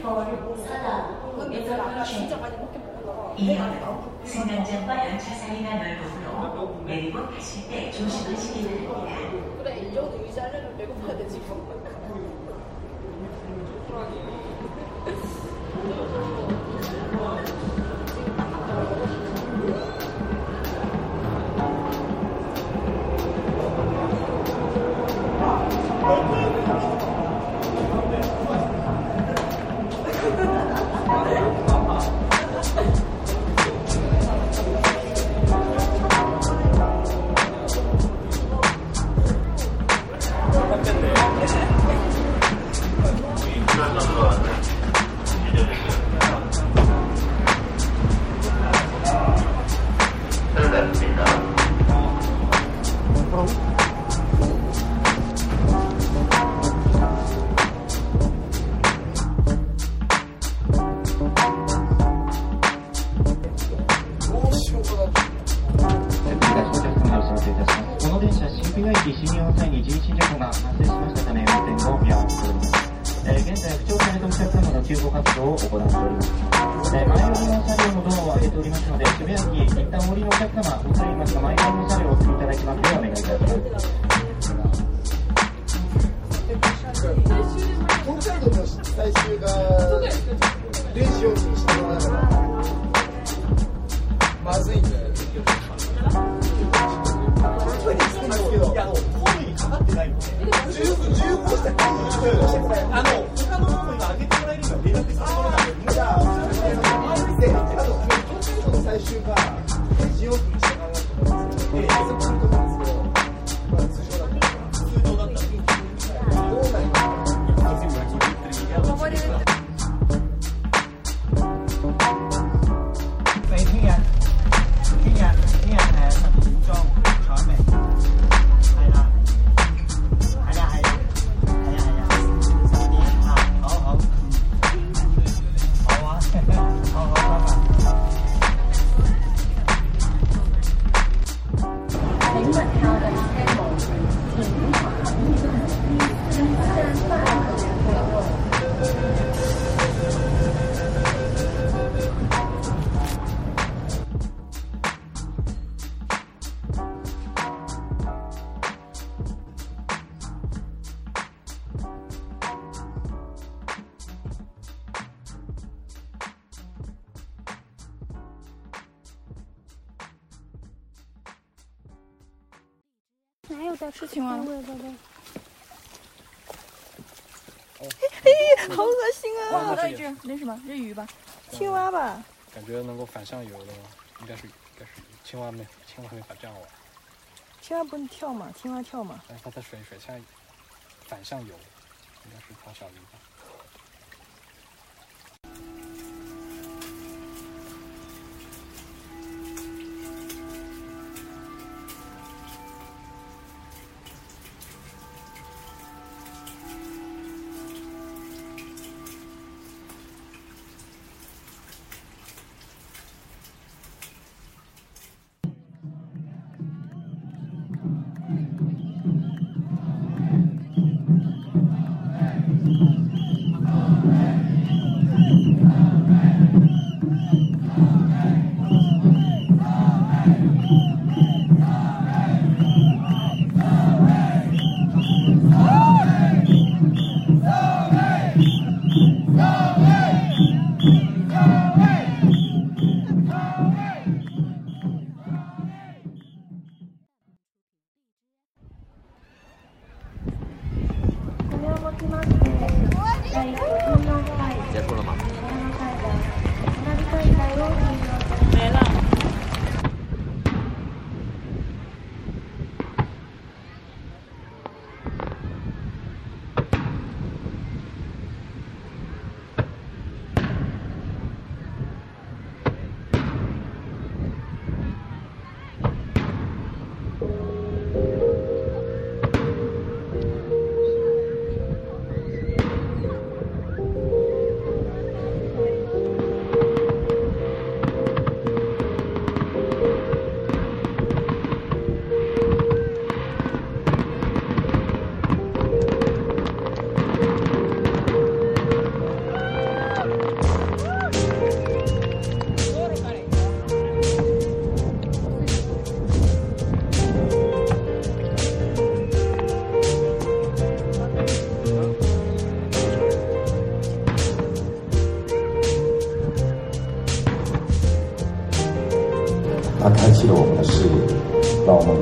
[0.00, 0.32] forward
[0.64, 1.20] 4단
[1.52, 1.68] 예이
[3.56, 6.28] 먹게 강장과 열차 사이가 넓으므로
[6.84, 9.18] 내고 타실 때 조심하시기를 합니다.
[74.90, 76.32] 救護活動を行っております。
[76.90, 77.38] 前の車両の
[78.10, 83.28] ドアを開けておりますので、渋谷駅、一旦お降りのお客様、ごりいますが、前りの車両をお付きいただきますようお願いいたし
[83.70, 83.86] ます。
[86.48, 86.52] い
[102.26, 102.30] い
[102.90, 103.08] あの、
[103.60, 103.68] 最
[109.00, 109.39] 終回。
[173.50, 174.30] 哪有在吃青蛙？
[174.34, 174.40] 哎
[178.22, 178.28] 哎，
[178.68, 179.48] 好恶心啊！
[179.50, 180.56] 抓到一只，那什么？
[180.66, 181.04] 扔鱼吧？
[181.50, 182.22] 青蛙吧？
[182.54, 183.72] 感觉能够反向游的，
[184.20, 184.92] 应该是应该是
[185.24, 186.68] 青蛙没青蛙没法这样玩。
[187.60, 188.52] 青蛙不能跳嘛？
[188.56, 189.20] 青蛙跳嘛？
[189.28, 190.12] 来，它在水水下，
[191.08, 191.52] 反向游，应
[192.32, 193.18] 该是抓小鱼吧？